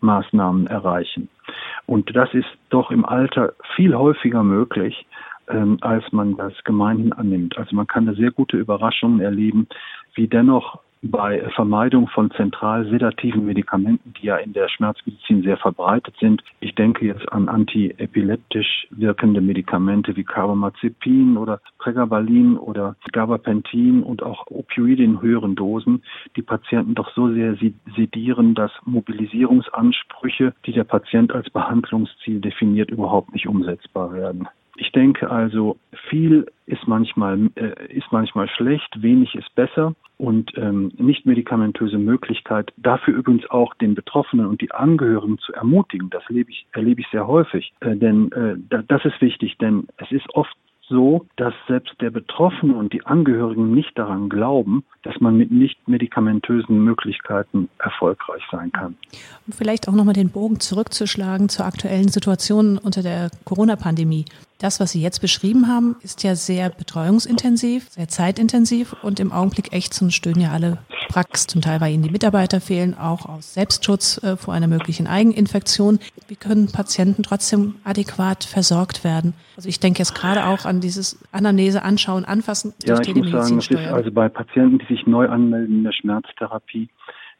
Maßnahmen 0.00 0.66
erreichen? 0.66 1.28
Und 1.86 2.14
das 2.14 2.32
ist 2.34 2.48
doch 2.70 2.90
im 2.90 3.04
Alter 3.04 3.54
viel 3.74 3.94
häufiger 3.94 4.42
möglich, 4.42 5.06
ähm, 5.48 5.78
als 5.80 6.04
man 6.12 6.36
das 6.36 6.52
gemeinhin 6.64 7.12
annimmt. 7.12 7.58
Also 7.58 7.74
man 7.74 7.86
kann 7.86 8.06
da 8.06 8.14
sehr 8.14 8.30
gute 8.30 8.56
Überraschungen 8.56 9.20
erleben, 9.20 9.66
wie 10.14 10.28
dennoch 10.28 10.78
bei 11.02 11.48
Vermeidung 11.54 12.08
von 12.08 12.30
zentral 12.32 12.86
sedativen 12.88 13.46
Medikamenten, 13.46 14.12
die 14.14 14.26
ja 14.26 14.36
in 14.36 14.52
der 14.52 14.68
Schmerzmedizin 14.68 15.42
sehr 15.42 15.56
verbreitet 15.56 16.14
sind. 16.20 16.42
Ich 16.60 16.74
denke 16.74 17.06
jetzt 17.06 17.30
an 17.32 17.48
antiepileptisch 17.48 18.86
wirkende 18.90 19.40
Medikamente 19.40 20.14
wie 20.16 20.24
Carbamazepin 20.24 21.36
oder 21.36 21.60
Pregabalin 21.78 22.58
oder 22.58 22.96
Gabapentin 23.12 24.02
und 24.02 24.22
auch 24.22 24.46
Opioide 24.48 25.02
in 25.02 25.22
höheren 25.22 25.54
Dosen, 25.56 26.02
die 26.36 26.42
Patienten 26.42 26.94
doch 26.94 27.10
so 27.14 27.32
sehr 27.32 27.56
sedieren, 27.96 28.54
dass 28.54 28.72
Mobilisierungsansprüche, 28.84 30.54
die 30.66 30.72
der 30.72 30.84
Patient 30.84 31.32
als 31.32 31.48
Behandlungsziel 31.50 32.40
definiert, 32.40 32.90
überhaupt 32.90 33.32
nicht 33.32 33.46
umsetzbar 33.46 34.12
werden. 34.12 34.48
Ich 34.80 34.92
denke 34.92 35.30
also, 35.30 35.76
viel 36.08 36.46
ist 36.64 36.88
manchmal, 36.88 37.50
äh, 37.56 37.94
ist 37.94 38.10
manchmal 38.12 38.48
schlecht, 38.48 39.02
wenig 39.02 39.34
ist 39.34 39.54
besser 39.54 39.94
und 40.16 40.56
ähm, 40.56 40.90
nicht 40.96 41.26
medikamentöse 41.26 41.98
Möglichkeit, 41.98 42.72
dafür 42.78 43.14
übrigens 43.14 43.48
auch 43.50 43.74
den 43.74 43.94
Betroffenen 43.94 44.46
und 44.46 44.62
die 44.62 44.72
Angehörigen 44.72 45.38
zu 45.38 45.52
ermutigen. 45.52 46.08
Das 46.08 46.22
erlebe 46.28 46.50
ich, 46.50 46.66
erlebe 46.72 47.02
ich 47.02 47.08
sehr 47.12 47.26
häufig. 47.26 47.74
Äh, 47.80 47.94
denn 47.96 48.32
äh, 48.32 48.82
das 48.88 49.04
ist 49.04 49.20
wichtig, 49.20 49.58
denn 49.58 49.86
es 49.98 50.10
ist 50.12 50.34
oft 50.34 50.56
so, 50.88 51.26
dass 51.36 51.52
selbst 51.68 51.92
der 52.00 52.10
Betroffene 52.10 52.74
und 52.74 52.94
die 52.94 53.04
Angehörigen 53.04 53.74
nicht 53.74 53.96
daran 53.98 54.30
glauben, 54.30 54.82
dass 55.02 55.20
man 55.20 55.36
mit 55.36 55.50
nicht 55.50 55.76
medikamentösen 55.88 56.82
Möglichkeiten 56.82 57.68
erfolgreich 57.78 58.42
sein 58.50 58.72
kann. 58.72 58.96
Um 59.46 59.52
vielleicht 59.52 59.88
auch 59.88 59.92
nochmal 59.92 60.14
den 60.14 60.30
Bogen 60.30 60.58
zurückzuschlagen 60.58 61.50
zur 61.50 61.66
aktuellen 61.66 62.08
Situation 62.08 62.78
unter 62.78 63.02
der 63.02 63.30
Corona-Pandemie. 63.44 64.24
Das, 64.60 64.78
was 64.78 64.92
Sie 64.92 65.00
jetzt 65.00 65.22
beschrieben 65.22 65.68
haben, 65.68 65.96
ist 66.02 66.22
ja 66.22 66.34
sehr 66.34 66.68
betreuungsintensiv, 66.68 67.88
sehr 67.88 68.08
zeitintensiv 68.08 68.94
und 69.02 69.18
im 69.18 69.32
Augenblick 69.32 69.72
echt 69.72 69.94
so 69.94 70.10
stöhnen 70.10 70.42
ja 70.42 70.52
alle 70.52 70.76
Praxis, 71.08 71.46
zum 71.46 71.62
Teil, 71.62 71.80
weil 71.80 71.94
ihnen 71.94 72.02
die 72.02 72.10
Mitarbeiter 72.10 72.60
fehlen, 72.60 72.94
auch 72.94 73.24
aus 73.24 73.54
Selbstschutz 73.54 74.22
äh, 74.22 74.36
vor 74.36 74.52
einer 74.52 74.66
möglichen 74.66 75.06
Eigeninfektion. 75.06 75.98
Wie 76.28 76.36
können 76.36 76.70
Patienten 76.70 77.22
trotzdem 77.22 77.76
adäquat 77.84 78.44
versorgt 78.44 79.02
werden? 79.02 79.32
Also 79.56 79.70
ich 79.70 79.80
denke 79.80 80.00
jetzt 80.00 80.14
gerade 80.14 80.44
auch 80.44 80.66
an 80.66 80.82
dieses 80.82 81.18
Anamnese 81.32 81.82
anschauen, 81.82 82.26
anfassen 82.26 82.74
ja, 82.84 83.00
ich 83.00 83.14
muss 83.14 83.30
sagen, 83.30 83.58
es 83.58 83.70
ist 83.70 83.76
also 83.76 84.12
bei 84.12 84.28
Patienten, 84.28 84.78
die 84.78 84.94
sich 84.94 85.06
neu 85.06 85.26
anmelden 85.26 85.78
in 85.78 85.84
der 85.84 85.92
Schmerztherapie, 85.92 86.90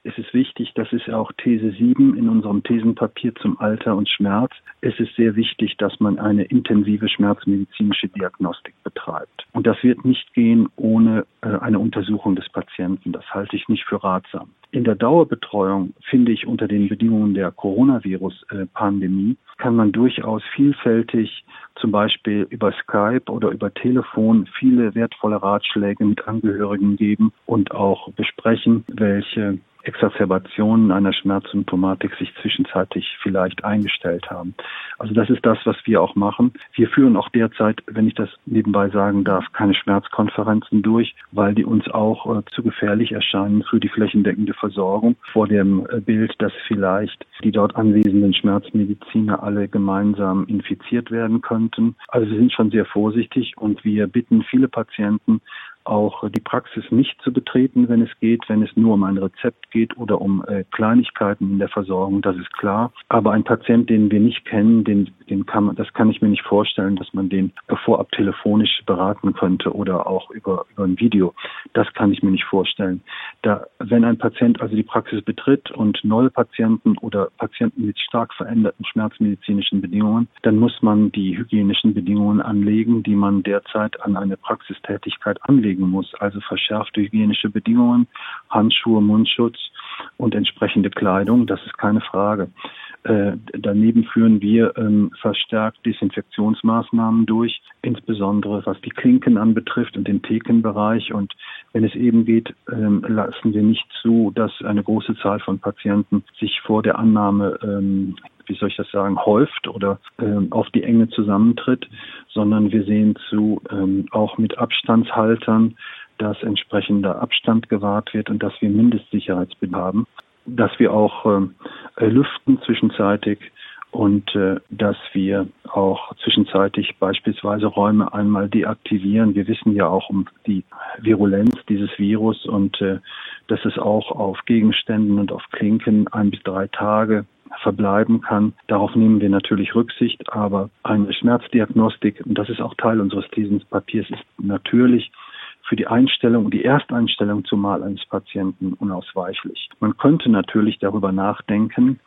es 0.03 0.17
ist 0.17 0.33
wichtig, 0.33 0.73
das 0.75 0.91
ist 0.93 1.11
auch 1.11 1.31
These 1.33 1.73
7 1.73 2.17
in 2.17 2.29
unserem 2.29 2.63
Thesenpapier 2.63 3.35
zum 3.35 3.61
Alter 3.61 3.97
und 3.97 4.09
Schmerz. 4.09 4.51
Es 4.81 4.99
ist 4.99 5.15
sehr 5.15 5.37
wichtig, 5.37 5.77
dass 5.77 6.01
man 6.01 6.19
eine 6.19 6.45
intensive 6.45 7.09
schmerzmedizinische 7.09 8.09
Diagnostik 8.09 8.75
betreibt. 8.83 9.47
Und 9.53 9.67
das 9.67 9.83
wird 9.83 10.05
nicht 10.07 10.33
gehen 10.33 10.69
ohne 10.77 11.27
äh, 11.43 11.49
eine 11.49 11.79
Untersuchung 11.79 12.35
des 12.35 12.49
Patienten. 12.49 13.13
Das 13.13 13.25
halte 13.31 13.57
ich 13.57 13.69
nicht 13.69 13.85
für 13.85 14.03
ratsam. 14.03 14.51
In 14.73 14.85
der 14.85 14.95
Dauerbetreuung 14.95 15.93
finde 16.09 16.33
ich 16.33 16.47
unter 16.47 16.69
den 16.69 16.89
Bedingungen 16.89 17.35
der 17.35 17.51
Coronavirus-Pandemie 17.51 19.37
kann 19.59 19.77
man 19.77 19.93
durchaus 19.93 20.43
vielfältig 20.55 21.45
zum 21.75 21.91
Beispiel 21.91 22.47
über 22.51 22.73
Skype 22.73 23.31
oder 23.31 23.51
über 23.51 23.75
Telefon 23.75 24.49
viele 24.59 24.95
wertvolle 24.95 25.43
Ratschläge 25.43 26.05
mit 26.05 26.27
Angehörigen 26.27 26.97
geben 26.97 27.33
und 27.47 27.73
auch 27.73 28.11
besprechen, 28.13 28.85
welche 28.87 29.59
Exacerbationen 29.83 30.93
einer 30.93 31.13
Schmerzsymptomatik 31.13 32.15
sich 32.17 32.33
zwischenzeitlich 32.41 33.17
vielleicht 33.23 33.65
eingestellt 33.65 34.31
haben. 34.31 34.55
Also 34.99 35.15
das 35.15 35.31
ist 35.31 35.45
das, 35.45 35.59
was 35.65 35.77
wir 35.85 36.03
auch 36.03 36.15
machen. 36.15 36.53
Wir 36.75 36.89
führen 36.89 37.17
auch 37.17 37.29
derzeit, 37.31 37.83
wenn 37.87 38.07
ich 38.07 38.15
das 38.15 38.29
nebenbei 38.47 38.89
sagen 38.91 39.25
darf, 39.25 39.45
keine 39.53 39.75
Schmerzkonferenzen 39.75 40.83
durch, 40.83 41.15
weil 41.33 41.55
die 41.55 41.65
uns 41.65 41.89
auch 41.89 42.39
äh, 42.39 42.43
zu 42.55 42.63
gefährlich 42.63 43.13
erscheinen 43.13 43.63
für 43.63 43.81
die 43.81 43.89
flächendeckende 43.89 44.55
Versorgung 44.55 45.17
vor 45.33 45.49
dem 45.49 45.87
äh, 45.91 46.01
Bild, 46.01 46.35
dass 46.39 46.53
vielleicht 46.67 47.27
die 47.43 47.53
dort 47.53 47.77
anwesenden 47.77 48.35
Schmerzmediziner 48.35 49.43
alle 49.43 49.69
gemeinsam 49.69 50.47
infiziert 50.47 51.11
werden 51.11 51.41
könnten. 51.41 51.97
Also 52.09 52.31
wir 52.31 52.39
sind 52.39 52.53
schon 52.53 52.71
sehr 52.71 52.85
vorsichtig 52.85 53.55
und 53.57 53.85
wir 53.85 54.07
bitten 54.07 54.43
viele 54.43 54.69
Patienten, 54.69 55.41
auch 55.85 56.29
die 56.31 56.41
Praxis 56.41 56.85
nicht 56.91 57.21
zu 57.23 57.33
betreten, 57.33 57.89
wenn 57.89 58.03
es 58.03 58.11
geht, 58.21 58.49
wenn 58.49 58.63
es 58.63 58.77
nur 58.77 58.95
um 58.95 59.05
ein 59.05 59.19
Rezept 59.19 59.71
geht 59.71 59.97
oder 59.97 60.21
um 60.21 60.45
äh, 60.47 60.65
Kleinigkeiten 60.71 61.53
in 61.53 61.59
der 61.59 61.69
Versorgung, 61.69 62.23
das 62.23 62.37
ist 62.37 62.53
klar. 62.53 62.93
Aber 63.09 63.33
ein 63.33 63.45
Patient, 63.45 63.89
den 63.89 64.11
wir 64.11 64.21
nicht 64.21 64.45
kennen, 64.45 64.85
den, 64.85 65.11
den 65.31 65.47
kann 65.47 65.65
man, 65.65 65.77
das 65.77 65.93
kann 65.95 66.11
ich 66.11 66.21
mir 66.21 66.29
nicht 66.29 66.43
vorstellen, 66.43 66.97
dass 66.97 67.13
man 67.15 67.29
den 67.29 67.53
vorab 67.85 68.11
telefonisch 68.13 68.83
beraten 68.85 69.33
könnte 69.33 69.75
oder 69.75 70.07
auch 70.07 70.31
über, 70.31 70.67
über 70.73 70.85
ein 70.85 70.99
Video. 70.99 71.35
Das 71.73 71.93
kann 71.95 72.13
ich 72.13 72.23
mir 72.23 72.31
nicht 72.31 72.45
vorstellen. 72.45 73.01
Da, 73.43 73.65
wenn 73.79 74.05
ein 74.05 74.19
Patient 74.19 74.61
also 74.61 74.75
die 74.75 74.83
Praxis 74.83 75.23
betritt 75.23 75.71
und 75.71 75.99
neue 76.05 76.31
Patienten 76.31 76.99
oder 76.99 77.29
Patienten 77.39 77.87
mit 77.87 77.99
stark 77.99 78.35
veränderten 78.35 78.85
schmerzmedizinischen 78.85 79.81
Bedingungen, 79.81 80.29
dann 80.43 80.57
muss 80.57 80.83
man 80.83 81.13
die 81.13 81.39
hygienischen 81.39 81.95
Bedingungen 81.95 82.41
anlegen, 82.41 83.03
die 83.03 83.15
man 83.15 83.43
derzeit 83.43 84.01
an 84.03 84.17
eine 84.17 84.37
Praxistätigkeit 84.37 85.39
anlegen 85.43 85.89
muss. 85.89 86.13
Also 86.19 86.41
verschärfte 86.41 87.01
hygienische 87.01 87.49
Bedingungen, 87.49 88.09
Handschuhe, 88.51 89.01
Mundschutz 89.01 89.57
und 90.17 90.35
entsprechende 90.35 90.91
Kleidung, 90.91 91.47
das 91.47 91.61
ist 91.65 91.79
keine 91.79 92.01
Frage. 92.01 92.49
Äh, 93.05 93.33
daneben 93.53 94.05
führen 94.05 94.43
wir 94.43 94.77
ähm, 94.77 95.11
verstärkt 95.21 95.79
Desinfektionsmaßnahmen 95.87 97.25
durch, 97.25 97.63
insbesondere 97.81 98.65
was 98.67 98.79
die 98.83 98.91
Klinken 98.91 99.39
anbetrifft 99.39 99.97
und 99.97 100.07
den 100.07 100.21
Thekenbereich. 100.21 101.15
Und 101.15 101.35
wenn 101.73 101.85
es 101.85 101.95
eben 101.95 102.27
geht, 102.27 102.55
ähm, 102.71 103.03
lassen 103.09 103.55
wir 103.55 103.63
nicht 103.63 103.87
zu, 104.03 104.33
dass 104.35 104.53
eine 104.63 104.83
große 104.83 105.17
Zahl 105.17 105.41
von 105.41 105.59
Patienten 105.59 106.25
sich 106.39 106.61
vor 106.61 106.83
der 106.83 106.99
Annahme 106.99 107.59
ähm, 107.63 108.17
wie 108.47 108.57
soll 108.57 108.69
ich 108.69 108.77
das 108.77 108.91
sagen, 108.91 109.17
häuft 109.25 109.69
oder 109.69 110.01
ähm, 110.19 110.49
auf 110.51 110.69
die 110.71 110.83
Enge 110.83 111.09
zusammentritt, 111.11 111.89
sondern 112.29 112.73
wir 112.73 112.83
sehen 112.85 113.17
zu, 113.29 113.63
ähm, 113.71 114.07
auch 114.11 114.39
mit 114.39 114.59
Abstandshaltern, 114.59 115.77
dass 116.19 116.43
entsprechender 116.43 117.23
Abstand 117.23 117.69
gewahrt 117.69 118.13
wird 118.13 118.29
und 118.29 118.43
dass 118.43 118.53
wir 118.61 118.69
Mindestsicherheitsbedarf 118.69 119.95
haben 119.95 120.07
dass 120.47 120.71
wir 120.79 120.93
auch 120.93 121.27
äh, 121.27 122.07
lüften 122.07 122.61
zwischenzeitig 122.63 123.39
und 123.91 124.35
äh, 124.35 124.61
dass 124.71 124.97
wir 125.13 125.49
auch 125.69 126.15
zwischenzeitig 126.17 126.97
beispielsweise 126.99 127.67
Räume 127.67 128.13
einmal 128.13 128.49
deaktivieren. 128.49 129.35
Wir 129.35 129.49
wissen 129.49 129.75
ja 129.75 129.87
auch 129.87 130.09
um 130.11 130.27
die 130.47 130.65
Virulenz 130.99 131.55
dieses 131.69 131.91
Virus 131.99 132.47
und 132.47 132.81
äh, 132.81 132.99
dass 133.49 133.65
es 133.65 133.79
auch 133.79 134.13
auf 134.13 134.39
Gegenständen 134.47 135.19
und 135.19 135.33
auf 135.33 135.43
Klinken 135.51 136.09
ein 136.09 136.31
bis 136.31 136.43
drei 136.43 136.69
Tage 136.69 137.25
verbleiben 137.63 138.21
kann. 138.21 138.53
Darauf 138.69 138.95
nehmen 138.95 139.21
wir 139.21 139.29
natürlich 139.29 139.75
Rücksicht, 139.75 140.33
aber 140.33 140.71
eine 140.85 141.13
Schmerzdiagnostik, 141.13 142.23
und 142.25 142.39
das 142.39 142.49
ist 142.49 142.61
auch 142.61 142.75
Teil 142.75 143.01
unseres 143.01 143.29
Thesenpapiers, 143.31 144.09
ist 144.09 144.25
natürlich 144.39 145.11
für 145.69 145.77
die 145.77 145.87
Einstellung 145.87 146.51
die 146.51 146.65
Ersteinstellung 146.65 147.45
zumal 147.45 147.83
eines 147.83 148.05
Patienten 148.07 148.73
unausweichlich. 148.75 149.69
Man 149.81 149.97
könnte 149.97 150.31
natürlich 150.31 150.79
darüber 150.79 151.13
nachdenken, 151.13 152.01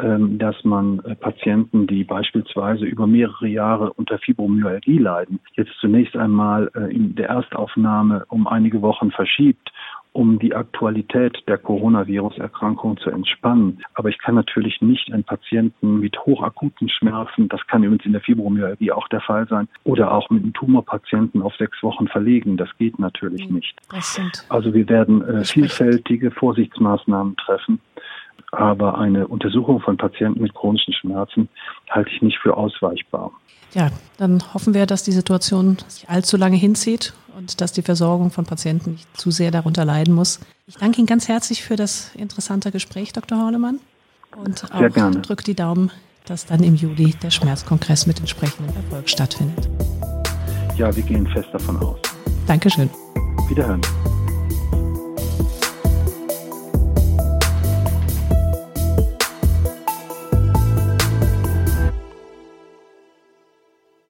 ähm, 0.00 0.38
dass 0.38 0.62
man 0.62 1.00
äh, 1.00 1.16
Patienten, 1.16 1.88
die 1.88 2.04
beispielsweise 2.04 2.84
über 2.84 3.08
mehrere 3.08 3.48
Jahre 3.48 3.92
unter 3.94 4.18
Fibromyalgie 4.18 4.98
leiden, 4.98 5.40
jetzt 5.54 5.72
zunächst 5.80 6.16
einmal 6.16 6.70
äh, 6.76 6.94
in 6.94 7.16
der 7.16 7.28
Erstaufnahme 7.30 8.24
um 8.28 8.46
einige 8.46 8.80
Wochen 8.80 9.10
verschiebt 9.10 9.72
um 10.18 10.40
die 10.40 10.52
Aktualität 10.52 11.44
der 11.46 11.58
Coronavirus-Erkrankung 11.58 12.96
zu 12.96 13.08
entspannen. 13.08 13.78
Aber 13.94 14.08
ich 14.08 14.18
kann 14.18 14.34
natürlich 14.34 14.82
nicht 14.82 15.12
einen 15.12 15.22
Patienten 15.22 16.00
mit 16.00 16.18
hochakuten 16.26 16.88
Schmerzen, 16.88 17.48
das 17.48 17.64
kann 17.68 17.84
übrigens 17.84 18.04
in 18.04 18.12
der 18.12 18.20
Fibromyalgie 18.20 18.90
auch 18.90 19.06
der 19.06 19.20
Fall 19.20 19.46
sein, 19.46 19.68
oder 19.84 20.12
auch 20.12 20.28
mit 20.30 20.42
einem 20.42 20.52
Tumorpatienten 20.54 21.40
auf 21.40 21.54
sechs 21.54 21.80
Wochen 21.84 22.08
verlegen. 22.08 22.56
Das 22.56 22.68
geht 22.78 22.98
natürlich 22.98 23.48
nicht. 23.48 23.76
Also 24.48 24.74
wir 24.74 24.88
werden 24.88 25.22
äh, 25.22 25.44
vielfältige 25.44 26.32
Vorsichtsmaßnahmen 26.32 27.36
treffen. 27.36 27.78
Aber 28.52 28.98
eine 28.98 29.26
Untersuchung 29.28 29.80
von 29.80 29.96
Patienten 29.96 30.42
mit 30.42 30.54
chronischen 30.54 30.94
Schmerzen 30.94 31.48
halte 31.90 32.10
ich 32.10 32.22
nicht 32.22 32.38
für 32.38 32.56
ausweichbar. 32.56 33.30
Ja, 33.74 33.90
dann 34.16 34.42
hoffen 34.54 34.72
wir, 34.72 34.86
dass 34.86 35.02
die 35.02 35.12
Situation 35.12 35.76
sich 35.86 36.08
allzu 36.08 36.36
lange 36.36 36.56
hinzieht 36.56 37.12
und 37.36 37.60
dass 37.60 37.72
die 37.72 37.82
Versorgung 37.82 38.30
von 38.30 38.46
Patienten 38.46 38.92
nicht 38.92 39.16
zu 39.16 39.30
sehr 39.30 39.50
darunter 39.50 39.84
leiden 39.84 40.14
muss. 40.14 40.40
Ich 40.66 40.76
danke 40.76 40.98
Ihnen 40.98 41.06
ganz 41.06 41.28
herzlich 41.28 41.62
für 41.62 41.76
das 41.76 42.14
interessante 42.14 42.70
Gespräch, 42.70 43.12
Dr. 43.12 43.38
Horlemann. 43.38 43.80
Und 44.36 44.64
auch 44.72 45.20
drückt 45.22 45.46
die 45.46 45.54
Daumen, 45.54 45.90
dass 46.26 46.46
dann 46.46 46.62
im 46.62 46.74
Juli 46.74 47.14
der 47.22 47.30
Schmerzkongress 47.30 48.06
mit 48.06 48.18
entsprechendem 48.20 48.74
Erfolg 48.76 49.08
stattfindet. 49.08 49.68
Ja, 50.76 50.94
wir 50.94 51.02
gehen 51.02 51.26
fest 51.26 51.48
davon 51.52 51.76
aus. 51.78 51.98
Dankeschön. 52.46 52.88
Wiederhören. 53.48 53.80